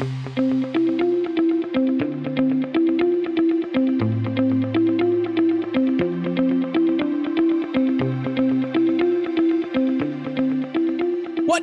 [0.00, 0.08] What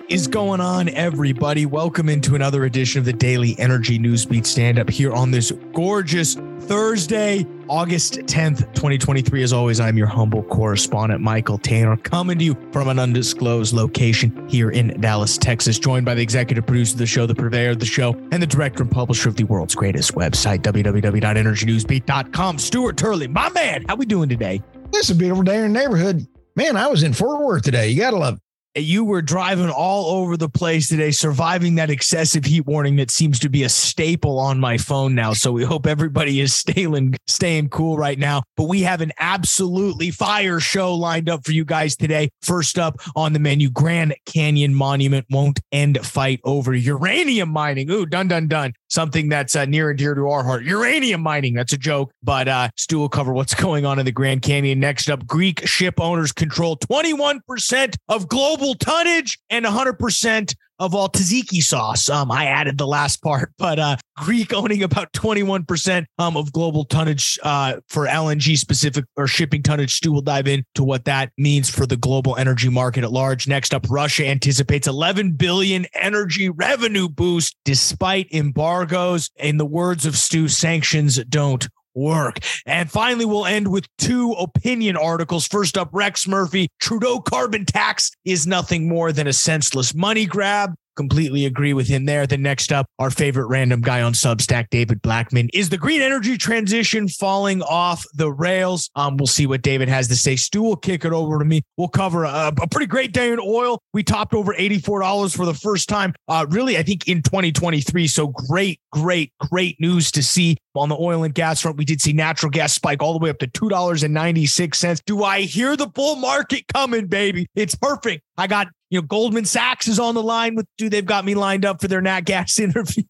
[0.07, 1.65] is going on, everybody?
[1.65, 6.35] Welcome into another edition of the Daily Energy Newsbeat Stand Up here on this gorgeous
[6.35, 9.43] Thursday, August 10th, 2023.
[9.43, 14.47] As always, I'm your humble correspondent, Michael Tanner, coming to you from an undisclosed location
[14.49, 17.79] here in Dallas, Texas, joined by the executive producer of the show, the purveyor of
[17.79, 23.27] the show, and the director and publisher of the world's greatest website, www.energynewsbeat.com, Stuart Turley.
[23.27, 24.61] My man, how we doing today?
[24.93, 26.25] It's a beautiful day in the neighborhood.
[26.55, 27.89] Man, I was in Fort Worth today.
[27.89, 28.46] You got to love it
[28.77, 33.39] you were driving all over the place today, surviving that excessive heat warning that seems
[33.39, 35.33] to be a staple on my phone now.
[35.33, 38.43] So we hope everybody is staying staying cool right now.
[38.55, 42.29] But we have an absolutely fire show lined up for you guys today.
[42.41, 47.89] First up on the menu, Grand Canyon Monument won't end fight over uranium mining.
[47.89, 50.63] Ooh, dun dun dun something that's uh, near and dear to our heart.
[50.63, 54.11] Uranium mining, that's a joke, but uh, Stu will cover what's going on in the
[54.11, 54.79] Grand Canyon.
[54.79, 61.61] Next up, Greek ship owners control 21% of global tonnage and 100% of all tzatziki
[61.61, 62.09] sauce.
[62.09, 66.85] Um, I added the last part, but uh, Greek owning about 21% um, of global
[66.85, 69.95] tonnage uh, for LNG specific or shipping tonnage.
[69.95, 73.47] Stu will dive into what that means for the global energy market at large.
[73.47, 79.29] Next up, Russia anticipates 11 billion energy revenue boost despite embargoes.
[79.37, 82.39] In the words of Stu, sanctions don't work.
[82.65, 85.47] And finally, we'll end with two opinion articles.
[85.47, 90.75] First up, Rex Murphy Trudeau carbon tax is nothing more than a senseless money grab.
[90.97, 92.25] Completely agree with him there.
[92.25, 95.47] Then next up, our favorite random guy on Substack, David Blackmon.
[95.53, 98.89] Is the green energy transition falling off the rails?
[98.95, 100.35] Um, we'll see what David has to say.
[100.35, 101.61] Stu will kick it over to me.
[101.77, 103.79] We'll cover a, a pretty great day in oil.
[103.93, 108.07] We topped over $84 for the first time, uh, really, I think in 2023.
[108.07, 111.77] So great, great, great news to see on the oil and gas front.
[111.77, 115.01] We did see natural gas spike all the way up to $2.96.
[115.05, 117.47] Do I hear the bull market coming, baby?
[117.55, 118.23] It's perfect.
[118.37, 121.35] I got you know, Goldman Sachs is on the line with, dude, they've got me
[121.35, 123.03] lined up for their Nat Gas interview.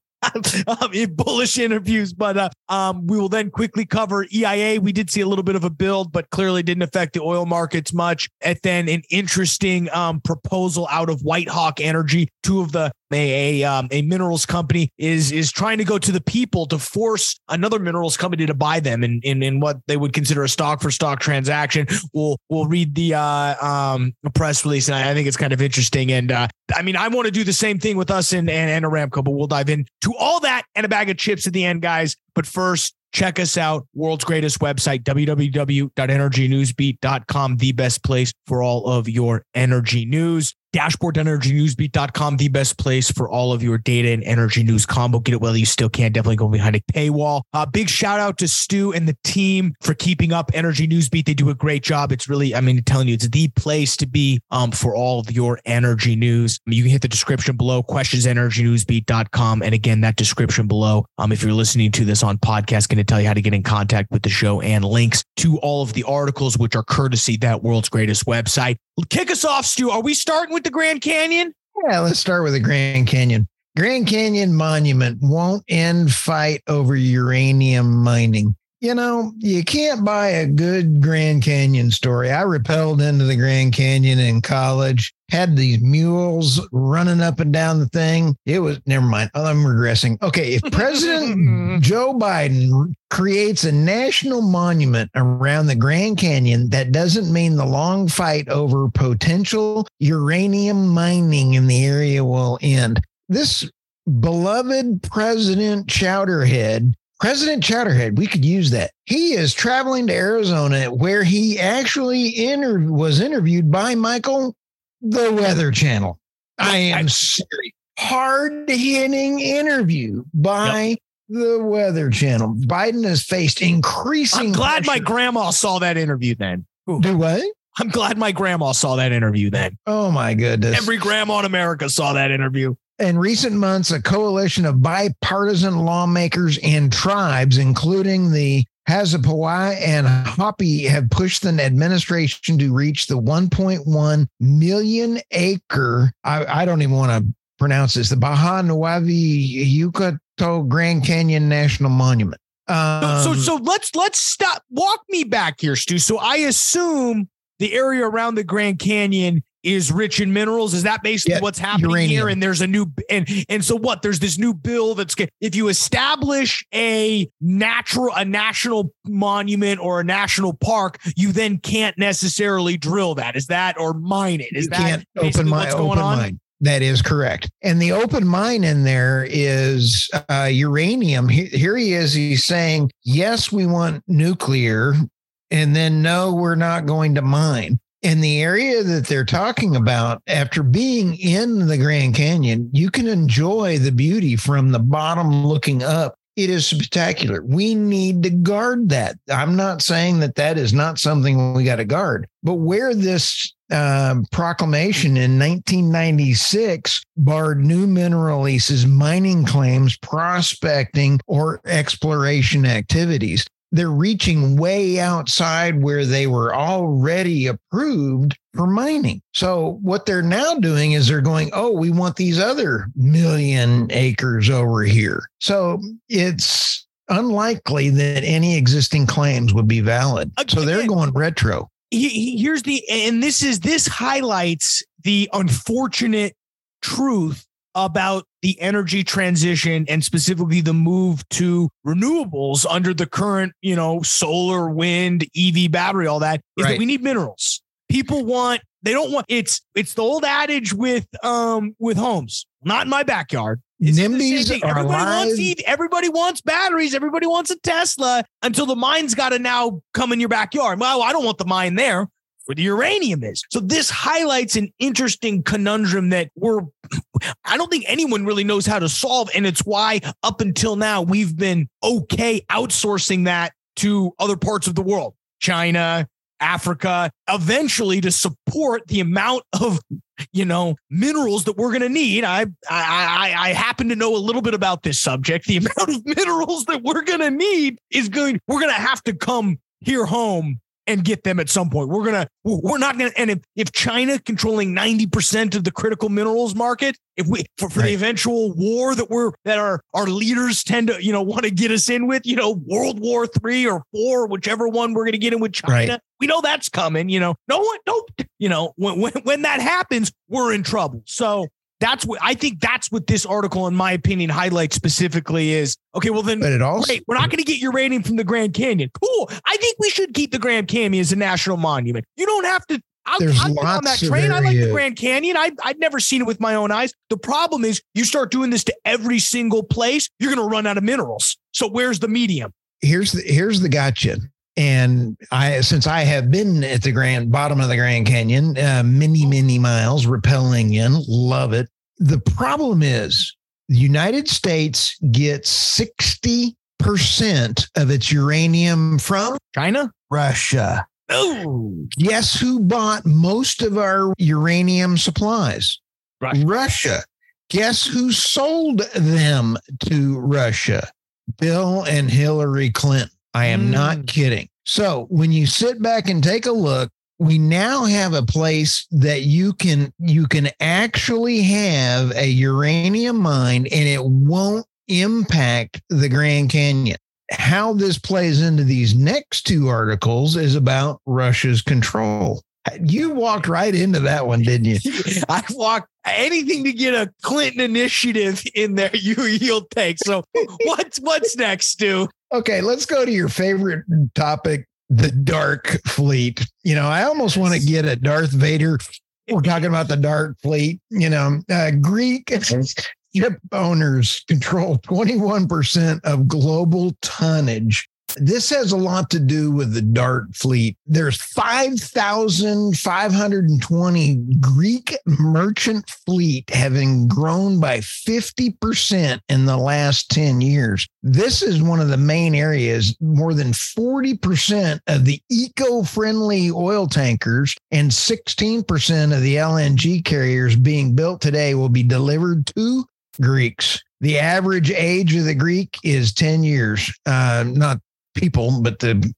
[0.67, 4.81] um, in bullish interviews, but uh, um, we will then quickly cover EIA.
[4.81, 7.45] We did see a little bit of a build, but clearly didn't affect the oil
[7.45, 8.27] markets much.
[8.41, 13.63] And then an interesting um, proposal out of Whitehawk Energy, two of the a a,
[13.63, 17.80] um, a minerals company is is trying to go to the people to force another
[17.80, 20.91] minerals company to buy them in in, in what they would consider a stock for
[20.91, 21.88] stock transaction.
[22.13, 25.62] We'll we'll read the uh, um, press release, and I, I, think it's kind of
[25.62, 26.12] interesting.
[26.12, 28.72] And uh, I mean, I want to do the same thing with us and and,
[28.72, 31.66] and Aramco, but we'll dive into all that and a bag of chips at the
[31.66, 32.16] end, guys.
[32.34, 39.09] But first, check us out world's greatest website www.energynewsbeat.com the best place for all of
[39.09, 44.85] your energy news dashboard.energynewsbeat.com, the best place for all of your data and energy news
[44.85, 45.17] combo.
[45.19, 46.11] Get it while you still can.
[46.11, 47.41] Definitely go behind a paywall.
[47.51, 51.25] Uh, big shout out to Stu and the team for keeping up Energy Newsbeat.
[51.25, 52.11] They do a great job.
[52.11, 55.31] It's really, I mean, telling you, it's the place to be um, for all of
[55.31, 56.59] your energy news.
[56.67, 59.63] I mean, you can hit the description below, questions questionsenergynewsbeat.com.
[59.63, 63.03] And again, that description below, um, if you're listening to this on podcast, going to
[63.03, 65.93] tell you how to get in contact with the show and links to all of
[65.93, 68.77] the articles, which are courtesy that world's greatest website.
[69.09, 69.90] Kick us off, Stu.
[69.91, 71.53] Are we starting with the Grand Canyon?
[71.88, 73.47] Yeah, let's start with the Grand Canyon.
[73.78, 78.56] Grand Canyon Monument won't end fight over uranium mining.
[78.79, 82.29] You know, you can't buy a good Grand Canyon story.
[82.29, 87.79] I repelled into the Grand Canyon in college, had these mules running up and down
[87.79, 88.37] the thing.
[88.45, 89.31] It was, never mind.
[89.33, 90.21] Oh, I'm regressing.
[90.21, 90.53] Okay.
[90.53, 91.79] If President mm-hmm.
[91.79, 98.07] Joe Biden creates a national monument around the Grand Canyon, that doesn't mean the long
[98.07, 103.01] fight over potential uranium mining in the area will end.
[103.27, 103.67] This
[104.19, 108.91] beloved President Chowderhead President Chowderhead, we could use that.
[109.05, 114.55] He is traveling to Arizona where he actually inter- was interviewed by Michael,
[115.01, 116.19] the Weather Channel.
[116.59, 117.73] I am serious.
[117.97, 120.99] Hard hitting interview by yep.
[121.29, 122.53] the Weather Channel.
[122.53, 124.47] Biden has faced increasing.
[124.47, 124.99] I'm glad pressure.
[124.99, 126.67] my grandma saw that interview then.
[126.90, 127.02] Ooh.
[127.02, 127.43] Do what?
[127.79, 129.78] I'm glad my grandma saw that interview then.
[129.87, 130.78] Oh my goodness.
[130.78, 132.75] Every grandma in America saw that interview.
[132.99, 140.85] In recent months, a coalition of bipartisan lawmakers and tribes, including the Havasupai and Hopi,
[140.85, 147.11] have pushed the administration to reach the 1.1 million acre, I, I don't even want
[147.11, 152.41] to pronounce this, the Baja Nuevi Yucato Grand Canyon National Monument.
[152.67, 154.64] Um, so, so, so let's let's stop.
[154.72, 156.00] Walk me back here, Stu.
[156.00, 157.29] So I assume
[157.59, 160.73] the area around the Grand Canyon is rich in minerals.
[160.73, 162.09] Is that basically Yeah, what's happening uranium.
[162.11, 162.27] here?
[162.29, 164.01] And there's a new and and so what?
[164.01, 170.03] There's this new bill that's if you establish a natural a national monument or a
[170.03, 173.35] national park, you then can't necessarily drill that.
[173.35, 174.53] Is that or mine it?
[174.55, 176.17] Is you that can't open my what's going open on?
[176.17, 176.39] mine.
[176.61, 177.51] That is correct.
[177.61, 181.29] And the open mine in there is uh, uranium.
[181.29, 182.13] He- Here he is.
[182.13, 184.95] He's saying, yes, we want nuclear.
[185.51, 187.79] And then, no, we're not going to mine.
[188.07, 193.05] And the area that they're talking about, after being in the Grand Canyon, you can
[193.05, 196.15] enjoy the beauty from the bottom looking up.
[196.37, 197.43] It is spectacular.
[197.43, 199.17] We need to guard that.
[199.29, 203.53] I'm not saying that that is not something we got to guard, but where this
[203.71, 213.45] um, proclamation in 1996 barred new mineral leases, mining claims, prospecting, or exploration activities.
[213.72, 219.22] They're reaching way outside where they were already approved for mining.
[219.34, 224.49] So, what they're now doing is they're going, oh, we want these other million acres
[224.49, 225.29] over here.
[225.40, 230.31] So, it's unlikely that any existing claims would be valid.
[230.47, 231.69] So, they're going retro.
[231.91, 236.35] he- he- here's the and this is this highlights the unfortunate
[236.81, 237.46] truth
[237.78, 244.02] about the energy transition and specifically the move to renewables under the current you know
[244.02, 249.12] solar wind ev battery all that is that we need minerals people want they don't
[249.12, 254.00] want it's it's the old adage with um with homes not in my backyard It's
[254.00, 255.40] NIMBYs are Everybody wants.
[255.40, 256.96] EV, everybody wants batteries.
[256.96, 260.79] Everybody wants a Tesla until the mine's got to now come in your backyard.
[260.79, 262.08] Well, I don't want the mine there
[262.48, 263.44] where the uranium is.
[263.51, 266.62] So this highlights an interesting conundrum that we're
[267.46, 269.29] I don't think anyone really knows how to solve.
[269.36, 274.75] And it's why up until now we've been okay outsourcing that to other parts of
[274.75, 275.13] the world.
[275.39, 276.08] China,
[276.39, 279.79] Africa, eventually to support the amount of
[280.34, 282.24] you know minerals that we're going to need.
[282.24, 285.46] I, I I I happen to know a little bit about this subject.
[285.46, 288.39] The amount of minerals that we're going to need is going.
[288.48, 291.89] We're going to have to come here home and get them at some point.
[291.89, 296.55] We're gonna we're not gonna and if, if China controlling 90% of the critical minerals
[296.55, 300.88] market, if we for, for the eventual war that we're that our our leaders tend
[300.88, 303.84] to, you know, want to get us in with, you know, World War three or
[303.91, 305.93] four, whichever one we're gonna get in with China.
[305.93, 306.00] Right.
[306.19, 307.36] We know that's coming, you know.
[307.48, 308.10] No one, nope.
[308.39, 311.03] You know, when when when that happens, we're in trouble.
[311.05, 311.48] So
[311.79, 316.10] that's what I think that's what this article, in my opinion, highlights specifically is okay,
[316.10, 317.03] well then But it also Great.
[317.08, 318.89] We're not going to get uranium from the Grand Canyon.
[319.01, 319.29] Cool.
[319.46, 322.06] I think we should keep the Grand Canyon as a national monument.
[322.15, 322.82] You don't have to.
[323.06, 324.32] I'll, There's I'll get on that lots of train.
[324.32, 325.38] I like the Grand Canyon.
[325.38, 326.94] I, I'd never seen it with my own eyes.
[327.10, 330.68] The problem is you start doing this to every single place, you're going to run
[330.68, 331.38] out of minerals.
[331.53, 332.51] So where's the medium?
[332.82, 334.18] here's the here's the gotcha.
[334.57, 338.81] And I, since I have been at the grand bottom of the Grand Canyon, uh,
[338.83, 341.69] many many miles, rappelling in, love it.
[342.00, 343.36] The problem is,
[343.69, 349.91] the United States gets sixty percent of its uranium from China?
[350.09, 350.88] Russia.
[351.09, 355.79] Oh, Guess who bought most of our uranium supplies?
[356.19, 356.45] Russia.
[356.45, 357.03] Russia.
[357.50, 360.89] Guess who sold them to Russia?
[361.39, 363.09] Bill and Hillary Clinton.
[363.38, 363.72] I am Mm.
[363.72, 364.50] not kidding.
[364.65, 369.22] So when you sit back and take a look, we now have a place that
[369.24, 376.50] you can you can actually have a uranium mine and it won't impact the Grand
[376.50, 376.97] Canyon.
[377.31, 382.41] How this plays into these next two articles is about Russia's control.
[382.81, 384.79] You walked right into that one, didn't you?
[385.29, 388.91] I walk anything to get a Clinton initiative in there.
[388.93, 389.99] You you'll take.
[389.99, 390.23] So
[390.65, 392.07] what's what's next, Stu?
[392.33, 393.85] Okay, let's go to your favorite
[394.15, 396.45] topic, the Dark Fleet.
[396.63, 398.79] You know, I almost want to get a Darth Vader.
[399.29, 400.79] We're talking about the Dark Fleet.
[400.89, 402.31] You know, uh, Greek
[403.15, 407.87] ship owners control 21% of global tonnage.
[408.19, 410.77] This has a lot to do with the Dark fleet.
[410.86, 420.88] There's 5,520 Greek merchant fleet having grown by 50% in the last 10 years.
[421.03, 422.95] This is one of the main areas.
[423.00, 430.55] More than 40% of the eco friendly oil tankers and 16% of the LNG carriers
[430.55, 432.86] being built today will be delivered to
[433.21, 433.81] Greeks.
[434.00, 436.93] The average age of the Greek is 10 years.
[437.05, 437.79] Uh, not
[438.17, 439.13] people, but the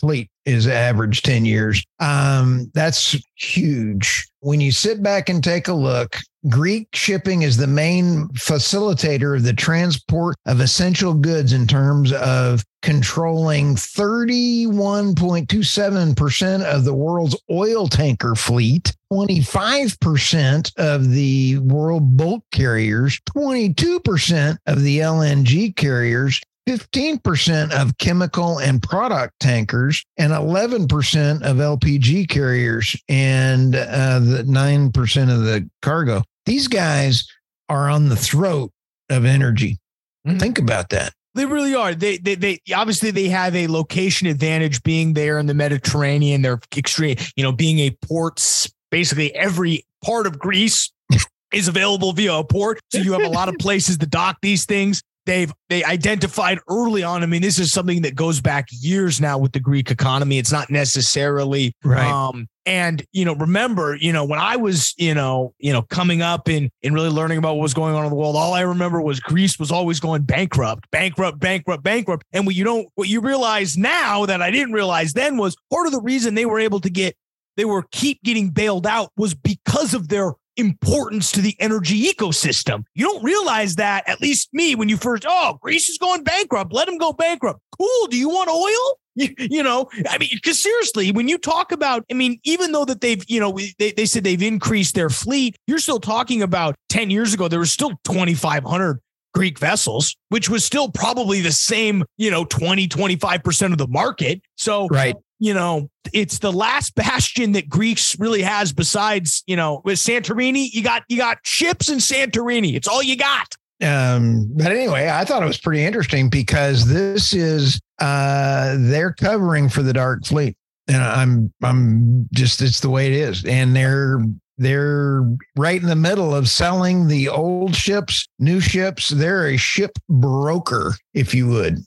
[0.00, 1.84] fleet is average 10 years.
[2.00, 4.26] Um, that's huge.
[4.40, 6.16] When you sit back and take a look,
[6.48, 12.64] Greek shipping is the main facilitator of the transport of essential goods in terms of
[12.80, 24.56] controlling 31.27% of the world's oil tanker fleet, 25% of the world bulk carriers, 22%
[24.66, 32.94] of the LNG carriers, 15% of chemical and product tankers and 11% of LPG carriers
[33.08, 36.22] and uh, the 9% of the cargo.
[36.44, 37.26] These guys
[37.70, 38.70] are on the throat
[39.08, 39.78] of energy.
[40.26, 40.36] Mm-hmm.
[40.36, 41.14] Think about that.
[41.34, 41.94] They really are.
[41.94, 46.42] They, they, they, obviously they have a location advantage being there in the Mediterranean.
[46.42, 48.44] They're extreme, you know, being a port.
[48.90, 50.92] Basically, every part of Greece
[51.54, 52.80] is available via a port.
[52.90, 57.02] So you have a lot of places to dock these things they've they identified early
[57.04, 57.22] on.
[57.22, 60.38] I mean, this is something that goes back years now with the Greek economy.
[60.38, 62.10] It's not necessarily right.
[62.10, 66.22] Um, and you know, remember, you know, when I was, you know, you know, coming
[66.22, 68.62] up and and really learning about what was going on in the world, all I
[68.62, 72.24] remember was Greece was always going bankrupt, bankrupt, bankrupt, bankrupt.
[72.32, 75.86] And what you don't, what you realize now that I didn't realize then was part
[75.86, 77.14] of the reason they were able to get,
[77.56, 82.84] they were keep getting bailed out was because of their importance to the energy ecosystem.
[82.94, 86.72] You don't realize that, at least me, when you first, oh, Greece is going bankrupt.
[86.72, 87.60] Let them go bankrupt.
[87.78, 88.06] Cool.
[88.08, 88.98] Do you want oil?
[89.38, 93.00] You, know, I mean, because seriously, when you talk about, I mean, even though that
[93.00, 97.10] they've, you know, they, they said they've increased their fleet, you're still talking about 10
[97.10, 99.00] years ago, there was still 2,500
[99.34, 104.40] Greek vessels, which was still probably the same, you know, 20, 25% of the market.
[104.56, 109.82] So, right you know, it's the last bastion that Greece really has besides, you know,
[109.84, 112.74] with Santorini, you got you got ships in Santorini.
[112.74, 113.54] It's all you got.
[113.80, 119.68] Um, but anyway, I thought it was pretty interesting because this is uh they're covering
[119.68, 120.56] for the dark fleet.
[120.88, 123.44] And I'm I'm just it's the way it is.
[123.44, 124.20] And they're
[124.56, 125.22] they're
[125.56, 129.10] right in the middle of selling the old ships, new ships.
[129.10, 131.78] They're a ship broker, if you would.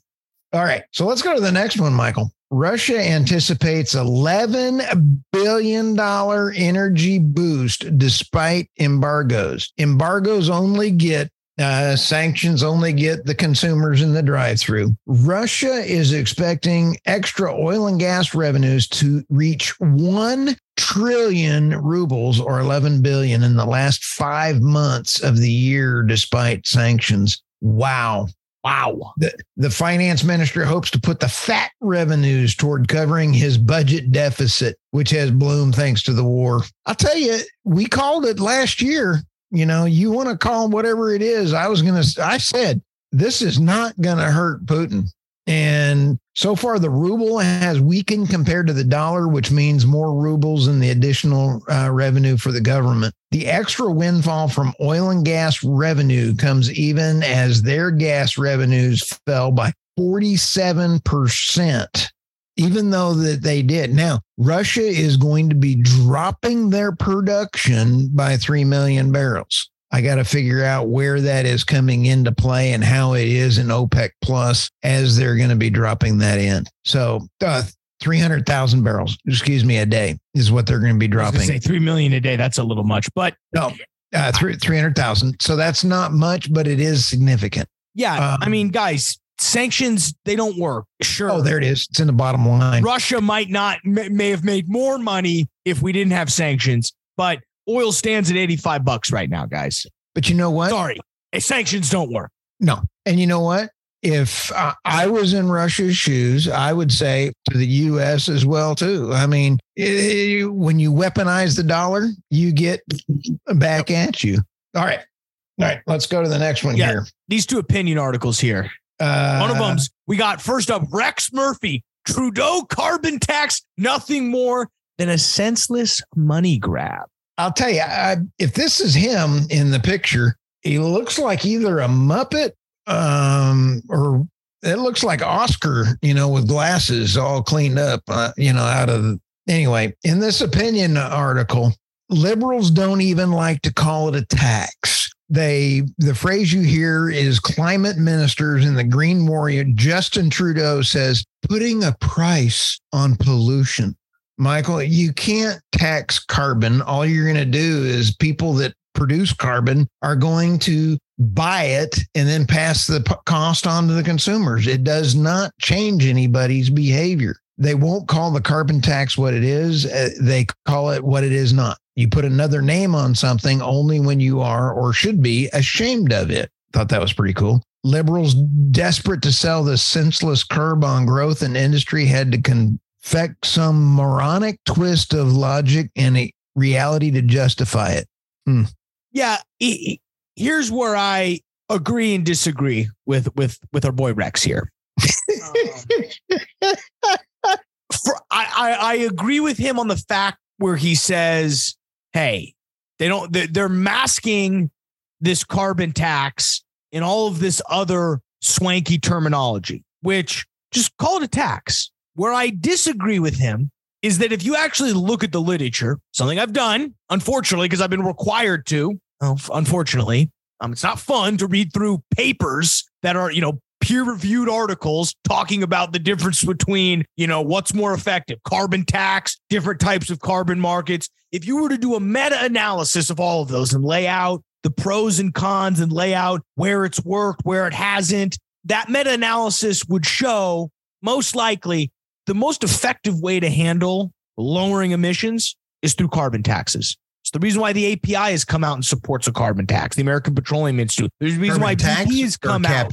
[0.54, 0.82] All right.
[0.92, 2.32] So let's go to the next one, Michael.
[2.52, 9.72] Russia anticipates $11 billion energy boost despite embargoes.
[9.78, 14.96] Embargoes only get uh, sanctions only get the consumers in the drive through.
[15.06, 23.02] Russia is expecting extra oil and gas revenues to reach 1 trillion rubles or 11
[23.02, 27.42] billion in the last five months of the year, despite sanctions.
[27.60, 28.28] Wow.
[28.64, 29.12] Wow.
[29.16, 34.78] The, the finance minister hopes to put the fat revenues toward covering his budget deficit,
[34.92, 36.62] which has bloomed thanks to the war.
[36.86, 39.20] I'll tell you, we called it last year.
[39.50, 41.52] You know, you want to call whatever it is.
[41.52, 45.12] I was going to, I said, this is not going to hurt Putin.
[45.52, 50.66] And so far, the ruble has weakened compared to the dollar, which means more rubles
[50.66, 53.14] and the additional uh, revenue for the government.
[53.32, 59.52] The extra windfall from oil and gas revenue comes even as their gas revenues fell
[59.52, 62.06] by 47%,
[62.56, 63.92] even though that they did.
[63.92, 69.70] Now, Russia is going to be dropping their production by 3 million barrels.
[69.92, 73.58] I got to figure out where that is coming into play and how it is
[73.58, 76.64] in OPEC plus as they're going to be dropping that in.
[76.84, 77.64] So, uh,
[78.00, 81.42] 300,000 barrels, excuse me, a day is what they're going to be dropping.
[81.42, 82.36] Say 3 million a day.
[82.36, 83.70] That's a little much, but no,
[84.12, 85.36] uh, 300,000.
[85.40, 87.68] So that's not much, but it is significant.
[87.94, 88.32] Yeah.
[88.32, 90.86] Um, I mean, guys, sanctions, they don't work.
[91.00, 91.30] Sure.
[91.30, 91.86] Oh, there it is.
[91.90, 92.82] It's in the bottom line.
[92.82, 97.38] Russia might not, may, may have made more money if we didn't have sanctions, but
[97.68, 99.86] Oil stands at 85 bucks right now, guys.
[100.14, 100.70] But you know what?
[100.70, 100.98] Sorry,
[101.38, 102.30] sanctions don't work.
[102.60, 102.82] No.
[103.06, 103.70] And you know what?
[104.02, 108.28] If uh, I was in Russia's shoes, I would say to the U.S.
[108.28, 109.12] as well too.
[109.12, 112.80] I mean, it, when you weaponize the dollar, you get
[113.54, 114.38] back at you.
[114.74, 114.98] All right,
[115.60, 115.80] all right.
[115.86, 117.06] Let's go to the next one yeah, here.
[117.28, 118.72] These two opinion articles here.
[118.98, 121.84] Uh, one of them's we got first up Rex Murphy.
[122.04, 127.06] Trudeau carbon tax, nothing more than a senseless money grab.
[127.38, 131.80] I'll tell you, I, if this is him in the picture, he looks like either
[131.80, 132.52] a Muppet
[132.86, 134.26] um, or
[134.62, 138.88] it looks like Oscar, you know, with glasses all cleaned up, uh, you know, out
[138.88, 139.18] of.
[139.48, 141.72] Anyway, in this opinion article,
[142.08, 145.10] liberals don't even like to call it a tax.
[145.28, 151.24] They the phrase you hear is climate ministers and the green warrior Justin Trudeau says
[151.48, 153.96] putting a price on pollution.
[154.38, 156.82] Michael, you can't tax carbon.
[156.82, 161.98] All you're going to do is people that produce carbon are going to buy it
[162.14, 164.66] and then pass the cost on to the consumers.
[164.66, 167.36] It does not change anybody's behavior.
[167.58, 169.86] they won't call the carbon tax what it is.
[169.86, 171.78] Uh, they call it what it is not.
[171.94, 176.30] You put another name on something only when you are or should be ashamed of
[176.30, 176.50] it.
[176.72, 177.62] Thought that was pretty cool.
[177.84, 182.38] Liberals desperate to sell the senseless curb on growth and industry had to
[183.02, 188.06] confect some moronic twist of logic and a reality to justify it.
[188.46, 188.64] Hmm.
[189.12, 189.38] Yeah,
[190.36, 194.70] here's where I agree and disagree with with with our boy Rex here.
[195.02, 195.54] um,
[197.92, 201.76] for, I, I I agree with him on the fact where he says,
[202.12, 202.54] "Hey,
[202.98, 204.70] they don't they're masking
[205.20, 211.28] this carbon tax and all of this other swanky terminology, which just call it a
[211.28, 213.70] tax." Where I disagree with him
[214.02, 217.90] is that if you actually look at the literature, something I've done, unfortunately, because I've
[217.90, 223.40] been required to, unfortunately, um, it's not fun to read through papers that are, you
[223.40, 228.84] know, peer reviewed articles talking about the difference between, you know, what's more effective, carbon
[228.84, 231.08] tax, different types of carbon markets.
[231.32, 234.42] If you were to do a meta analysis of all of those and lay out
[234.62, 239.12] the pros and cons and lay out where it's worked, where it hasn't, that meta
[239.12, 240.70] analysis would show
[241.02, 241.90] most likely
[242.26, 246.96] the most effective way to handle lowering emissions is through carbon taxes.
[247.22, 249.96] It's the reason why the API has come out and supports a carbon tax.
[249.96, 251.10] The American Petroleum Institute.
[251.20, 252.92] There's the reason carbon why BP has come out.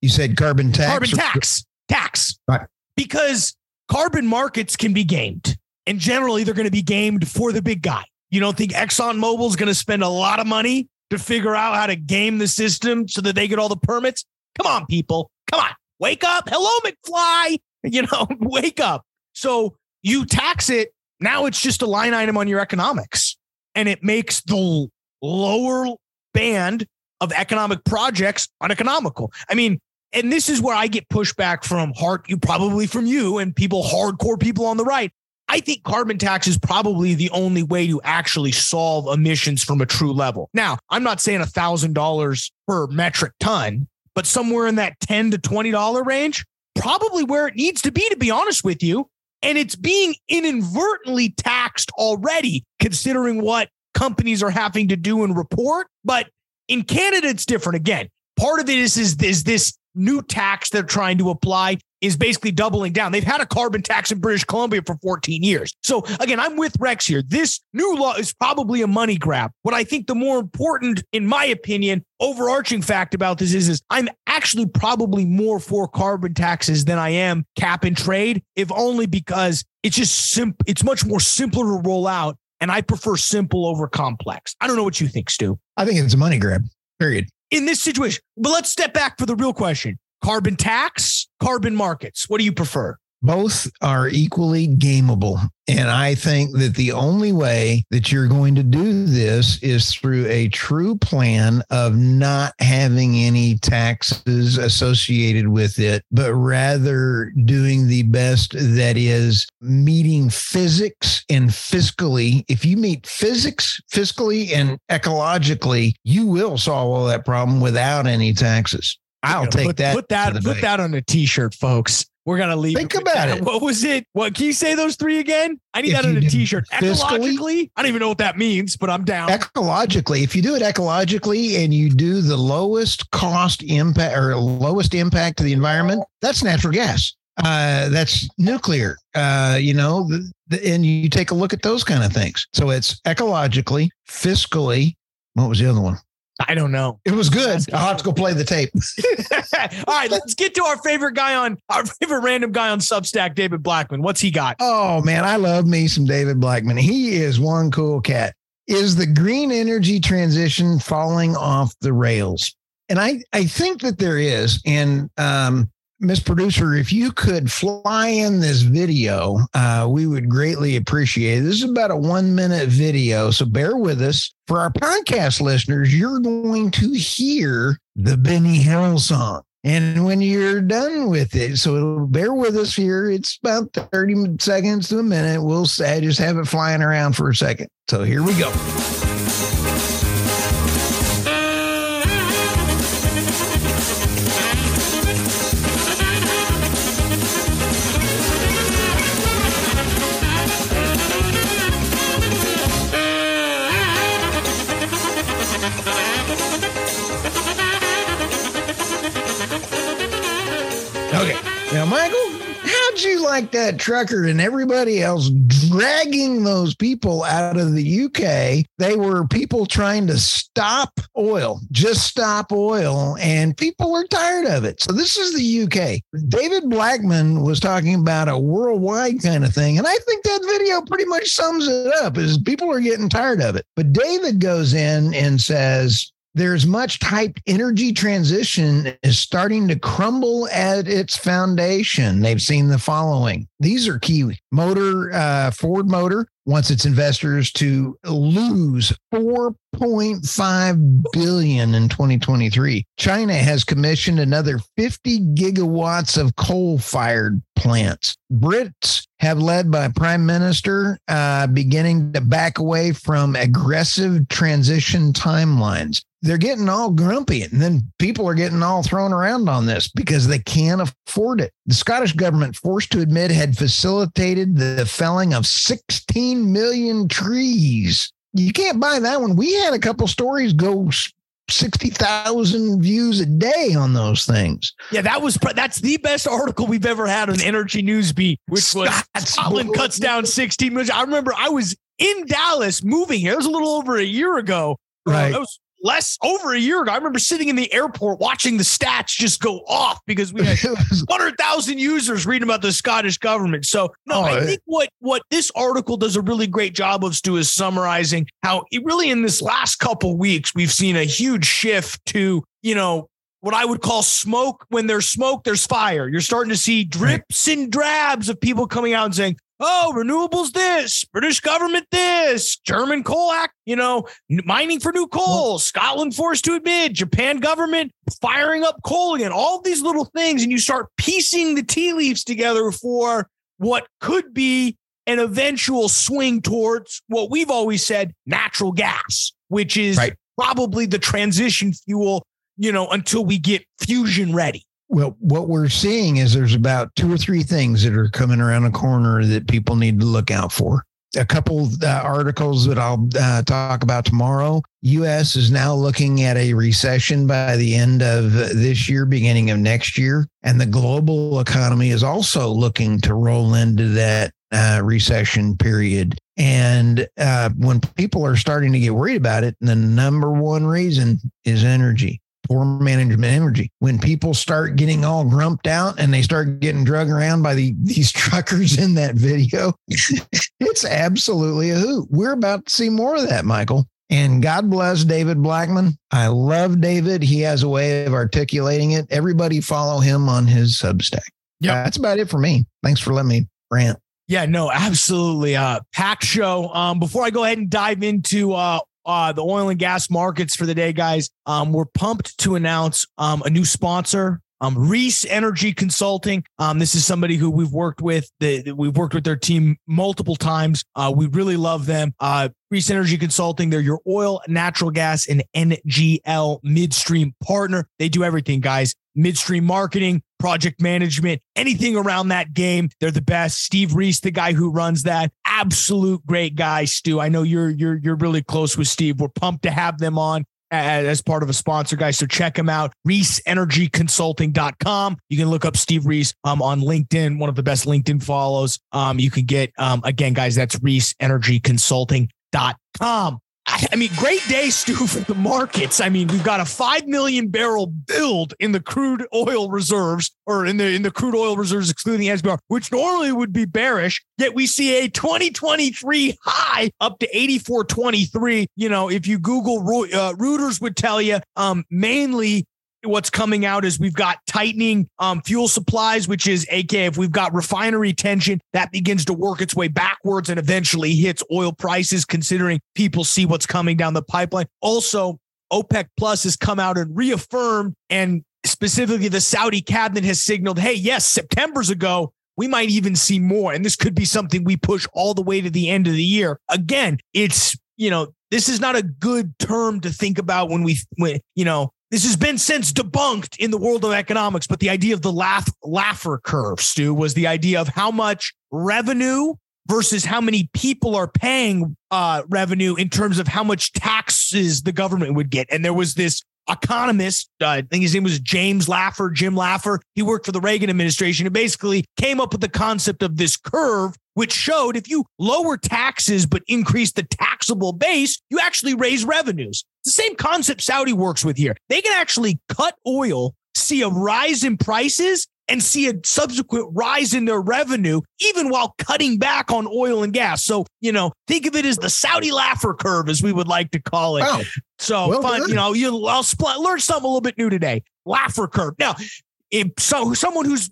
[0.00, 0.90] You said carbon tax.
[0.90, 1.64] Carbon tax.
[1.88, 2.38] Tax.
[2.48, 2.66] Right.
[2.96, 3.54] Because
[3.88, 5.56] carbon markets can be gamed.
[5.86, 8.04] And generally, they're going to be gamed for the big guy.
[8.30, 11.74] You don't think ExxonMobil is going to spend a lot of money to figure out
[11.74, 14.24] how to game the system so that they get all the permits?
[14.56, 15.30] Come on, people.
[15.50, 15.70] Come on.
[15.98, 16.48] Wake up.
[16.48, 17.58] Hello, McFly.
[17.82, 19.04] You know, wake up.
[19.32, 20.92] So you tax it.
[21.20, 23.36] Now it's just a line item on your economics
[23.74, 24.88] and it makes the
[25.22, 25.94] lower
[26.32, 26.86] band
[27.20, 29.32] of economic projects uneconomical.
[29.48, 29.80] I mean,
[30.12, 33.82] and this is where I get pushback from heart, you probably from you and people,
[33.82, 35.12] hardcore people on the right.
[35.48, 39.86] I think carbon tax is probably the only way to actually solve emissions from a
[39.86, 40.50] true level.
[40.52, 46.04] Now, I'm not saying $1,000 per metric ton, but somewhere in that 10 to $20
[46.04, 46.44] range,
[46.78, 49.08] probably where it needs to be, to be honest with you.
[49.42, 55.88] And it's being inadvertently taxed already, considering what companies are having to do and report.
[56.04, 56.28] But
[56.66, 57.76] in Canada, it's different.
[57.76, 62.16] Again, part of it is, is, is this new tax they're trying to apply is
[62.16, 63.12] basically doubling down.
[63.12, 65.74] They've had a carbon tax in British Columbia for 14 years.
[65.82, 67.22] So again, I'm with Rex here.
[67.22, 69.50] This new law is probably a money grab.
[69.62, 73.82] What I think the more important, in my opinion, overarching fact about this is, is
[73.90, 79.06] I'm actually probably more for carbon taxes than I am cap and trade, if only
[79.06, 80.64] because it's just simple.
[80.66, 82.36] It's much more simpler to roll out.
[82.60, 84.56] And I prefer simple over complex.
[84.60, 85.60] I don't know what you think, Stu.
[85.76, 86.64] I think it's a money grab,
[86.98, 87.28] period.
[87.52, 92.28] In this situation, but let's step back for the real question carbon tax, carbon markets.
[92.28, 92.96] What do you prefer?
[93.20, 95.48] Both are equally gameable.
[95.66, 100.26] And I think that the only way that you're going to do this is through
[100.28, 108.04] a true plan of not having any taxes associated with it, but rather doing the
[108.04, 112.44] best that is meeting physics and fiscally.
[112.48, 118.32] If you meet physics, fiscally, and ecologically, you will solve all that problem without any
[118.32, 118.96] taxes.
[119.22, 119.94] I'll take put, that.
[119.94, 120.42] Put that.
[120.42, 122.06] Put that on a t-shirt, folks.
[122.24, 122.76] We're gonna leave.
[122.76, 123.38] Think about that.
[123.38, 123.42] it.
[123.42, 124.06] What was it?
[124.12, 125.58] What can you say those three again?
[125.72, 126.68] I need if that on a t-shirt.
[126.68, 129.30] Ecologically, I don't even know what that means, but I'm down.
[129.30, 134.94] Ecologically, if you do it ecologically and you do the lowest cost impact or lowest
[134.94, 137.14] impact to the environment, that's natural gas.
[137.42, 138.98] Uh, that's nuclear.
[139.14, 142.46] Uh, you know, the, the, and you take a look at those kind of things.
[142.52, 144.96] So it's ecologically, fiscally.
[145.32, 145.96] What was the other one?
[146.46, 147.00] I don't know.
[147.04, 147.62] It was good.
[147.72, 148.70] I'll have to go play the tape.
[149.88, 153.34] All right, let's get to our favorite guy on our favorite random guy on Substack,
[153.34, 154.02] David Blackmon.
[154.02, 154.56] What's he got?
[154.60, 156.78] Oh man, I love me some David Blackmon.
[156.78, 158.34] He is one cool cat.
[158.68, 162.54] Is the green energy transition falling off the rails?
[162.88, 164.62] And I, I think that there is.
[164.64, 170.76] And um, Miss Producer, if you could fly in this video, uh, we would greatly
[170.76, 171.40] appreciate it.
[171.40, 174.32] This is about a one minute video, so bear with us.
[174.46, 179.42] For our podcast listeners, you're going to hear the Benny Hill song.
[179.64, 183.10] And when you're done with it, so bear with us here.
[183.10, 185.42] It's about 30 seconds to a minute.
[185.42, 187.68] We'll say, just have it flying around for a second.
[187.90, 188.52] So here we go.
[212.98, 218.66] Wouldn't you like that trucker and everybody else dragging those people out of the UK?
[218.78, 224.64] They were people trying to stop oil, just stop oil, and people are tired of
[224.64, 224.82] it.
[224.82, 226.00] So this is the UK.
[226.28, 230.80] David Blackmon was talking about a worldwide kind of thing, and I think that video
[230.82, 232.18] pretty much sums it up.
[232.18, 233.64] Is people are getting tired of it.
[233.76, 240.48] But David goes in and says, there's much hyped energy transition is starting to crumble
[240.48, 242.20] at its foundation.
[242.20, 243.48] They've seen the following.
[243.58, 244.38] These are key.
[244.52, 252.86] Motor, uh, Ford Motor wants its investors to lose 4.5 billion in 2023.
[252.96, 258.16] China has commissioned another 50 gigawatts of coal-fired plants.
[258.32, 266.02] Brits have led by Prime Minister uh, beginning to back away from aggressive transition timelines
[266.22, 270.26] they're getting all grumpy and then people are getting all thrown around on this because
[270.26, 271.52] they can't afford it.
[271.66, 278.12] The Scottish government, forced to admit, had facilitated the felling of 16 million trees.
[278.32, 279.36] You can't buy that one.
[279.36, 280.90] We had a couple stories go
[281.50, 284.74] 60,000 views a day on those things.
[284.90, 288.74] Yeah, that was that's the best article we've ever had on Energy News Beat, which
[288.74, 290.90] was Scotland cuts down 16 million.
[290.92, 293.32] I remember I was in Dallas moving here.
[293.32, 294.78] It was a little over a year ago.
[295.06, 295.34] Right.
[295.34, 296.92] Uh, was less over a year ago.
[296.92, 300.58] I remember sitting in the airport watching the stats just go off because we had
[300.62, 303.66] 100,000 users reading about the Scottish government.
[303.66, 307.14] So, no, oh, I think what what this article does a really great job of,
[307.14, 311.44] Stu, is summarizing how it really in this last couple weeks we've seen a huge
[311.44, 313.08] shift to, you know,
[313.40, 314.64] what I would call smoke.
[314.68, 316.08] When there's smoke, there's fire.
[316.08, 320.52] You're starting to see drips and drabs of people coming out and saying, oh, renewables
[320.52, 324.06] this, British government this, German coal act, you know,
[324.44, 329.60] mining for new coal, Scotland forced to admit, Japan government firing up coal again, all
[329.60, 330.42] these little things.
[330.42, 336.42] And you start piecing the tea leaves together for what could be an eventual swing
[336.42, 340.14] towards what we've always said natural gas, which is right.
[340.36, 342.24] probably the transition fuel,
[342.56, 344.64] you know, until we get fusion ready.
[344.90, 348.62] Well, what we're seeing is there's about two or three things that are coming around
[348.62, 350.84] the corner that people need to look out for.
[351.16, 354.62] A couple uh, articles that I'll uh, talk about tomorrow.
[354.82, 355.36] U.S.
[355.36, 359.98] is now looking at a recession by the end of this year, beginning of next
[359.98, 366.18] year, and the global economy is also looking to roll into that uh, recession period.
[366.36, 371.18] And uh, when people are starting to get worried about it, the number one reason
[371.44, 373.70] is energy poor management energy.
[373.78, 377.74] When people start getting all grumped out and they start getting drug around by the,
[377.82, 379.74] these truckers in that video,
[380.60, 382.08] it's absolutely a hoot.
[382.10, 383.86] We're about to see more of that, Michael.
[384.10, 385.92] And God bless David Blackmon.
[386.10, 387.22] I love David.
[387.22, 389.06] He has a way of articulating it.
[389.10, 391.28] Everybody follow him on his Substack.
[391.60, 392.64] Yeah, that's about it for me.
[392.82, 393.98] Thanks for letting me rant.
[394.28, 395.56] Yeah, no, absolutely.
[395.56, 396.68] Uh, pack show.
[396.72, 400.54] Um, before I go ahead and dive into uh, uh, the oil and gas markets
[400.54, 401.30] for the day, guys.
[401.46, 404.40] Um, we're pumped to announce um, a new sponsor.
[404.60, 406.44] Um, Reese Energy Consulting.
[406.58, 408.30] Um, this is somebody who we've worked with.
[408.40, 410.84] The, we've worked with their team multiple times.
[410.94, 412.14] Uh, we really love them.
[412.20, 413.70] Uh, Reese Energy Consulting.
[413.70, 417.88] They're your oil, natural gas, and NGL midstream partner.
[417.98, 422.88] They do everything, guys midstream marketing, project management, anything around that game.
[423.00, 423.62] They're the best.
[423.62, 427.20] Steve Reese, the guy who runs that, absolute great guy, Stu.
[427.20, 429.20] I know you're you're you're really close with Steve.
[429.20, 432.16] We're pumped to have them on as part of a sponsor, guys.
[432.18, 435.16] So check them out, reeseenergyconsulting.com.
[435.28, 438.80] You can look up Steve Reese um, on LinkedIn, one of the best LinkedIn follows.
[438.92, 443.38] Um, you can get, um, again, guys, that's reeseenergyconsulting.com.
[443.68, 446.00] I mean, great day, Stu, for the markets.
[446.00, 450.66] I mean, we've got a five million barrel build in the crude oil reserves, or
[450.66, 454.24] in the in the crude oil reserves, excluding the SPR, which normally would be bearish.
[454.38, 458.66] Yet we see a 2023 high up to 84.23.
[458.76, 462.66] You know, if you Google uh, Reuters would tell you, um, mainly
[463.04, 466.94] what's coming out is we've got tightening um, fuel supplies, which is AK.
[466.94, 471.42] If we've got refinery tension, that begins to work its way backwards and eventually hits
[471.52, 474.66] oil prices, considering people see what's coming down the pipeline.
[474.80, 475.38] Also,
[475.72, 480.94] OPEC Plus has come out and reaffirmed, and specifically the Saudi cabinet has signaled, hey,
[480.94, 483.72] yes, September's ago, we might even see more.
[483.72, 486.24] And this could be something we push all the way to the end of the
[486.24, 486.58] year.
[486.68, 490.98] Again, it's, you know, this is not a good term to think about when we,
[491.16, 494.90] when, you know, this has been since debunked in the world of economics, but the
[494.90, 499.54] idea of the laugh, Laffer curve, Stu, was the idea of how much revenue
[499.86, 504.92] versus how many people are paying uh, revenue in terms of how much taxes the
[504.92, 505.66] government would get.
[505.70, 507.48] And there was this economist.
[507.60, 509.98] Uh, I think his name was James Laffer, Jim Laffer.
[510.14, 513.56] He worked for the Reagan administration and basically came up with the concept of this
[513.56, 519.24] curve, which showed if you lower taxes but increase the taxable base, you actually raise
[519.24, 519.84] revenues.
[520.04, 521.76] It's the same concept Saudi works with here.
[521.88, 527.34] They can actually cut oil, see a rise in prices, and see a subsequent rise
[527.34, 530.64] in their revenue, even while cutting back on oil and gas.
[530.64, 533.90] So, you know, think of it as the Saudi Laffer curve, as we would like
[533.92, 534.42] to call it.
[534.42, 534.62] Wow.
[534.98, 538.02] So, well fun, you know, you I'll spl- learn something a little bit new today.
[538.26, 538.94] Laffer curve.
[538.98, 539.14] Now,
[539.70, 540.90] if so, someone who's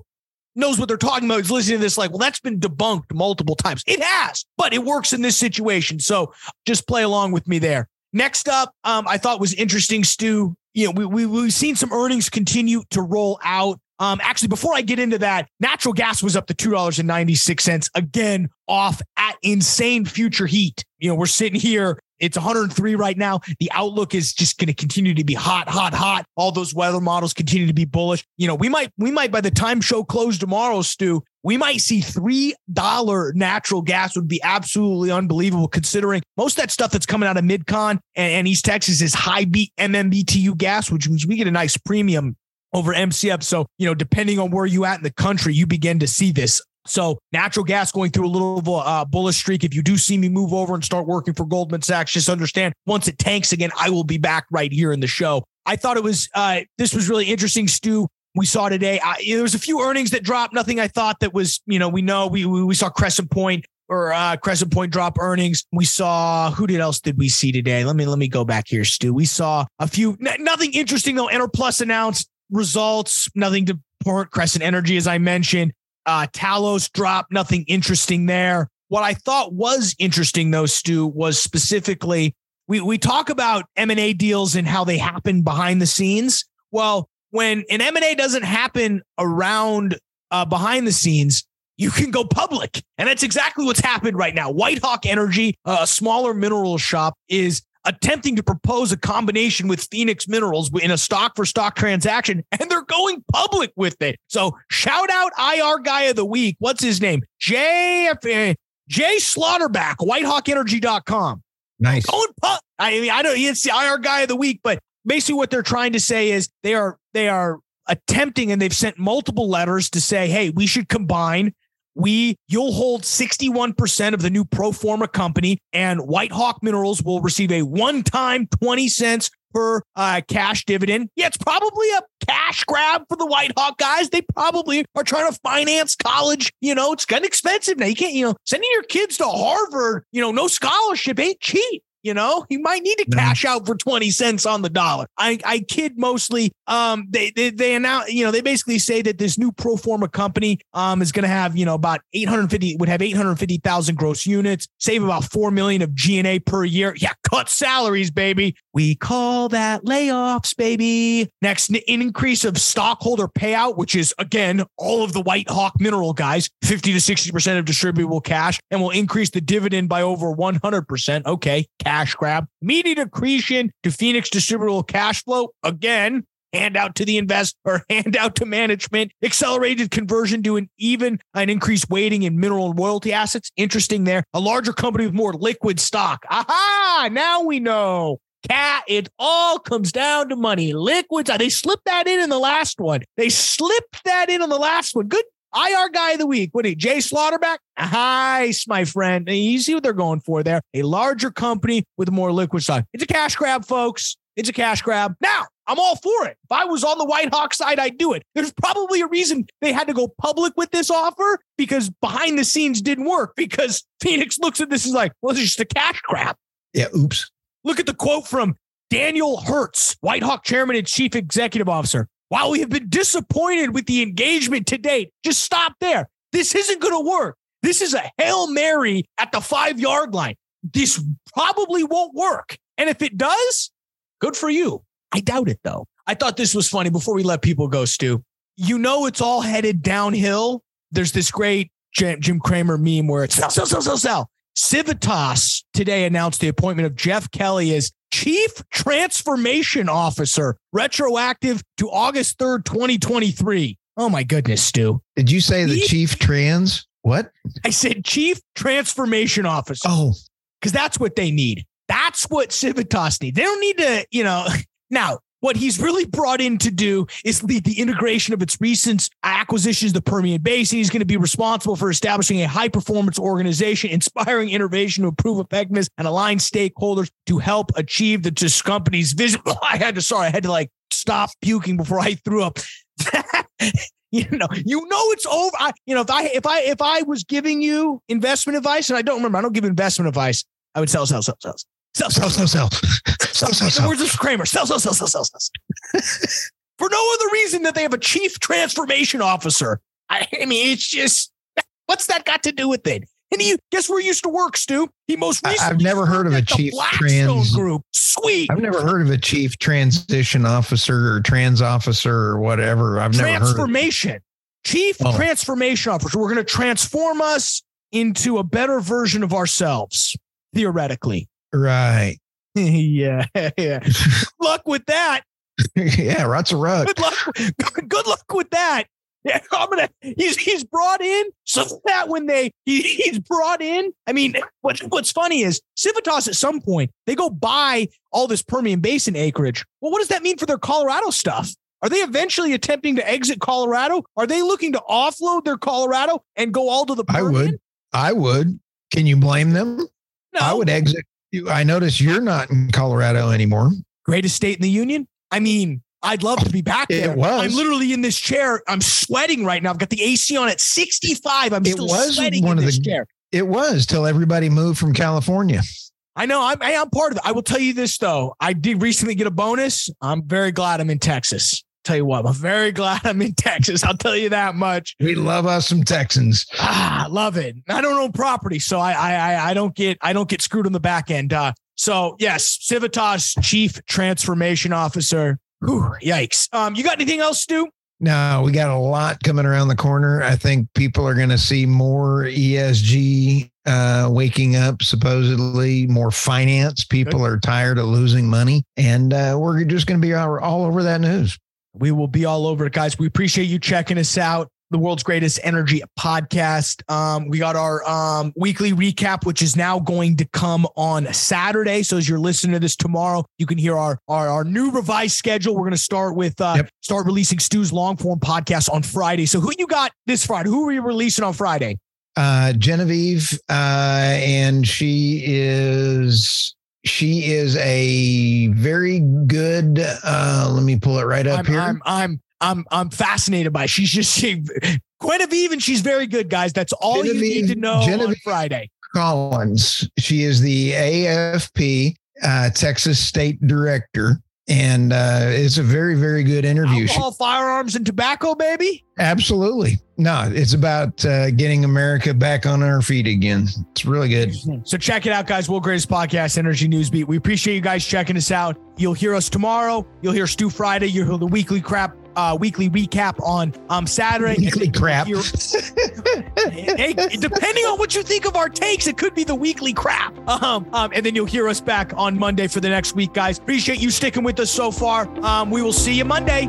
[0.56, 3.54] knows what they're talking about is listening to this like, well, that's been debunked multiple
[3.54, 3.82] times.
[3.86, 6.00] It has, but it works in this situation.
[6.00, 6.32] So
[6.64, 7.88] just play along with me there.
[8.12, 10.56] Next up, um, I thought was interesting, Stu.
[10.72, 13.78] You know, we, we, we've seen some earnings continue to roll out.
[13.98, 19.00] Um, actually, before I get into that, natural gas was up to $2.96 again off
[19.16, 20.84] at insane future heat.
[20.98, 23.40] You know, we're sitting here it's 103 right now.
[23.60, 26.24] The outlook is just going to continue to be hot, hot, hot.
[26.36, 28.24] All those weather models continue to be bullish.
[28.38, 31.80] You know, we might, we might by the time show closed tomorrow, Stu, we might
[31.80, 37.06] see three dollar natural gas would be absolutely unbelievable considering most of that stuff that's
[37.06, 41.26] coming out of Midcon and, and East Texas is high beat MMBTU gas, which means
[41.26, 42.36] we get a nice premium
[42.76, 43.42] over MCF.
[43.42, 46.30] So, you know, depending on where you at in the country, you begin to see
[46.30, 46.62] this.
[46.86, 49.64] So natural gas going through a little uh, bullish streak.
[49.64, 52.74] If you do see me move over and start working for Goldman Sachs, just understand
[52.86, 55.42] once it tanks again, I will be back right here in the show.
[55.64, 58.06] I thought it was uh, this was really interesting, Stu.
[58.36, 59.00] We saw today.
[59.02, 60.54] I, there was a few earnings that dropped.
[60.54, 63.64] Nothing I thought that was you know we know we we, we saw Crescent Point
[63.88, 65.64] or uh, Crescent Point drop earnings.
[65.72, 67.84] We saw who did else did we see today?
[67.84, 69.12] Let me let me go back here, Stu.
[69.12, 70.16] We saw a few.
[70.24, 71.28] N- nothing interesting though.
[71.28, 74.30] Enerplus announced results, nothing to port.
[74.30, 75.72] Crescent Energy, as I mentioned,
[76.06, 78.68] uh, Talos drop, nothing interesting there.
[78.88, 82.34] What I thought was interesting though, Stu, was specifically
[82.68, 86.44] we we talk about M and A deals and how they happen behind the scenes.
[86.70, 89.98] Well, when an M and A doesn't happen around
[90.30, 91.44] uh, behind the scenes,
[91.76, 92.82] you can go public.
[92.98, 94.52] And that's exactly what's happened right now.
[94.52, 100.70] Whitehawk Energy, a smaller mineral shop, is attempting to propose a combination with Phoenix Minerals
[100.80, 104.18] in a stock for stock transaction, and they're going public with it.
[104.26, 106.56] So shout out IR guy of the week.
[106.58, 107.22] What's his name?
[107.38, 108.10] Jay
[108.88, 111.42] Jay Slaughterback, whitehawkenergy.com.
[111.78, 112.06] Nice.
[112.06, 115.34] Going pu- I mean, I don't it's the IR guy of the week, but basically
[115.34, 119.48] what they're trying to say is they are they are attempting and they've sent multiple
[119.48, 121.54] letters to say, hey, we should combine
[121.96, 127.50] we you'll hold 61% of the new pro forma company and whitehawk minerals will receive
[127.50, 131.08] a one-time 20 cents per uh, cash dividend.
[131.16, 134.10] Yeah it's probably a cash grab for the whitehawk guys.
[134.10, 137.86] They probably are trying to finance college you know it's getting expensive now.
[137.86, 141.82] You can't you know sending your kids to harvard you know no scholarship ain't cheap
[142.06, 145.06] you know, you might need to cash out for 20 cents on the dollar.
[145.18, 146.52] I, I kid mostly.
[146.68, 150.08] Um, they, they, they announce, you know, they basically say that this new pro forma
[150.08, 154.68] company um, is going to have, you know, about 850, would have 850,000 gross units,
[154.78, 156.94] save about 4 million of G&A per year.
[156.96, 158.54] Yeah, cut salaries, baby.
[158.72, 161.28] We call that layoffs, baby.
[161.42, 166.12] Next, an increase of stockholder payout, which is again, all of the White Hawk mineral
[166.12, 171.26] guys, 50 to 60% of distributable cash, and will increase the dividend by over 100%.
[171.26, 172.46] Okay, cash cash grab.
[172.60, 175.48] Immediate accretion to Phoenix distributable cash flow.
[175.62, 181.88] Again, handout to the investor, handout to management, accelerated conversion to an even an increased
[181.88, 183.50] weighting in mineral and royalty assets.
[183.56, 184.24] Interesting there.
[184.34, 186.24] A larger company with more liquid stock.
[186.30, 187.08] Aha!
[187.10, 188.18] Now we know.
[188.48, 190.72] Cat, it all comes down to money.
[190.72, 193.02] Liquids, ah, they slipped that in in the last one.
[193.16, 195.08] They slipped that in on the last one.
[195.08, 195.24] Good
[195.56, 196.50] IR guy of the week.
[196.52, 197.58] What are you, Jay Slaughterback?
[197.78, 199.26] Nice, my friend.
[199.28, 200.60] You see what they're going for there.
[200.74, 202.84] A larger company with more liquid stock.
[202.92, 204.16] It's a cash grab, folks.
[204.36, 205.14] It's a cash grab.
[205.20, 206.36] Now, I'm all for it.
[206.44, 208.22] If I was on the White Hawk side, I'd do it.
[208.34, 212.44] There's probably a reason they had to go public with this offer because behind the
[212.44, 216.00] scenes didn't work because Phoenix looks at this as like, well, it's just a cash
[216.02, 216.36] grab.
[216.74, 217.30] Yeah, oops.
[217.64, 218.56] Look at the quote from
[218.90, 222.08] Daniel Herz, White Hawk chairman and chief executive officer.
[222.28, 226.08] While we have been disappointed with the engagement to date, just stop there.
[226.32, 227.36] This isn't going to work.
[227.62, 230.34] This is a Hail Mary at the five yard line.
[230.62, 231.02] This
[231.34, 232.58] probably won't work.
[232.78, 233.70] And if it does,
[234.20, 234.82] good for you.
[235.12, 235.86] I doubt it though.
[236.06, 238.22] I thought this was funny before we let people go, Stu.
[238.56, 240.62] You know, it's all headed downhill.
[240.90, 244.30] There's this great Jim Cramer meme where it's sell, sell, sell, sell, sell.
[244.54, 252.38] Civitas today announced the appointment of Jeff Kelly as Chief Transformation Officer, retroactive to August
[252.38, 253.78] 3rd, 2023.
[253.96, 255.00] Oh my goodness, Stu.
[255.16, 256.86] Did you say the Chief Trans?
[257.02, 257.30] What?
[257.64, 259.88] I said Chief Transformation Officer.
[259.90, 260.14] Oh,
[260.60, 261.64] because that's what they need.
[261.88, 263.36] That's what Civitas need.
[263.36, 264.46] They don't need to, you know.
[264.88, 269.08] Now, what he's really brought in to do is lead the integration of its recent
[269.22, 270.78] acquisitions, the Permian Basin.
[270.78, 275.38] He's going to be responsible for establishing a high performance organization, inspiring innovation to improve
[275.38, 279.40] effectiveness and align stakeholders to help achieve the just company's vision.
[279.62, 282.58] I had to, sorry, I had to like stop puking before I threw up.
[284.10, 285.56] you know, you know it's over.
[285.60, 288.98] I, you know, if I if I if I was giving you investment advice, and
[288.98, 291.54] I don't remember, I don't give investment advice, I would sell, sell, sell, sell.
[291.94, 292.68] Sell, sell, sell, sell.
[292.68, 293.88] sell, sell, sell.
[293.88, 294.46] Where's this Cramer?
[294.46, 296.00] Sell, sell, sell, sell, sell, sell.
[296.78, 299.80] For no other reason that they have a chief transformation officer.
[300.10, 301.32] I, I mean, it's just
[301.86, 303.04] what's that got to do with it?
[303.32, 304.88] And you guess where he used to work, Stu?
[305.08, 307.82] He most recently I've never heard of a chief trans group.
[307.92, 308.50] Sweet.
[308.50, 313.00] I've never heard of a chief transition officer or trans officer or whatever.
[313.00, 314.20] I've never heard transformation.
[314.64, 315.16] Chief oh.
[315.16, 316.18] transformation officer.
[316.18, 320.16] We're going to transform us into a better version of ourselves,
[320.54, 321.28] theoretically.
[321.52, 322.18] Right.
[322.56, 323.26] Yeah.
[323.56, 323.80] Yeah.
[324.40, 325.22] luck with that.
[325.74, 326.86] yeah, Rats a rug.
[326.86, 327.14] Good luck.
[327.88, 328.84] Good luck with that.
[329.24, 329.88] Yeah, I'm gonna.
[330.02, 333.92] He's he's brought in so that when they he, he's brought in.
[334.06, 338.42] I mean, what what's funny is Civitas at some point they go buy all this
[338.42, 339.64] Permian Basin acreage.
[339.80, 341.50] Well, what does that mean for their Colorado stuff?
[341.82, 344.02] Are they eventually attempting to exit Colorado?
[344.16, 347.26] Are they looking to offload their Colorado and go all to the Permian?
[347.26, 347.60] I would.
[347.92, 348.60] I would.
[348.92, 349.78] Can you blame them?
[349.78, 350.40] No.
[350.40, 351.04] I would exit
[351.50, 353.70] I notice you're not in Colorado anymore.
[354.04, 355.08] Greatest state in the union.
[355.30, 357.12] I mean, I'd love to be back there.
[357.12, 357.44] It was.
[357.44, 358.62] I'm literally in this chair.
[358.68, 359.70] I'm sweating right now.
[359.70, 361.52] I've got the AC on at 65.
[361.52, 363.06] I'm it still was sweating one in of this the, chair.
[363.32, 365.62] It was till everybody moved from California.
[366.14, 366.42] I know.
[366.42, 367.26] I'm, I'm part of it.
[367.26, 368.34] I will tell you this though.
[368.40, 369.90] I did recently get a bonus.
[370.00, 373.84] I'm very glad I'm in Texas tell you what, I'm very glad I'm in Texas.
[373.84, 374.96] I'll tell you that much.
[375.00, 376.46] We love us some Texans.
[376.58, 377.56] Ah, love it.
[377.68, 380.72] I don't own property, so I I I don't get I don't get screwed on
[380.72, 381.32] the back end.
[381.32, 385.38] Uh, so yes, Civitas Chief Transformation Officer.
[385.60, 386.52] Whew, yikes.
[386.52, 387.68] Um, you got anything else, Stu?
[387.98, 390.22] No, we got a lot coming around the corner.
[390.22, 396.84] I think people are going to see more ESG uh, waking up, supposedly more finance.
[396.84, 400.64] People are tired of losing money, and uh, we're just going to be all, all
[400.66, 401.38] over that news.
[401.78, 402.98] We will be all over it, guys.
[402.98, 404.48] We appreciate you checking us out.
[404.70, 406.82] The world's greatest energy podcast.
[406.90, 411.84] Um, we got our um, weekly recap, which is now going to come on Saturday.
[411.84, 415.14] So as you're listening to this tomorrow, you can hear our our, our new revised
[415.14, 415.54] schedule.
[415.54, 416.68] We're going to start with uh, yep.
[416.82, 419.26] start releasing Stu's long form podcast on Friday.
[419.26, 420.48] So who you got this Friday?
[420.48, 421.78] Who are you releasing on Friday?
[422.16, 429.84] Uh, Genevieve, uh, and she is she is a very good.
[430.04, 431.60] Uh, let me pull it right up I'm, here.
[431.60, 433.64] I'm I'm I'm I'm fascinated by.
[433.64, 433.70] It.
[433.70, 434.42] She's just she,
[435.02, 436.52] Genevieve, and she's very good, guys.
[436.52, 438.70] That's all Genevieve, you need to know Genevieve on Friday.
[438.94, 439.88] Collins.
[439.98, 446.44] She is the AFP uh, Texas State Director and uh, it's a very very good
[446.44, 446.82] interview.
[446.84, 448.84] Alcohol, she, firearms, and tobacco, baby.
[448.98, 450.30] Absolutely, no.
[450.32, 453.48] It's about uh, getting America back on our feet again.
[453.72, 454.34] It's really good.
[454.66, 455.48] So check it out, guys.
[455.48, 457.04] World Greatest Podcast, Energy News Beat.
[457.04, 458.58] We appreciate you guys checking us out.
[458.76, 459.86] You'll hear us tomorrow.
[460.02, 460.86] You'll hear Stu Friday.
[460.86, 464.36] You'll hear the weekly crap uh, weekly recap on um, Saturday.
[464.40, 465.06] Weekly crap.
[465.06, 470.16] hey, depending on what you think of our takes, it could be the weekly crap.
[470.28, 473.38] Um, um, and then you'll hear us back on Monday for the next week, guys.
[473.38, 475.08] Appreciate you sticking with us so far.
[475.24, 476.46] Um, we will see you Monday.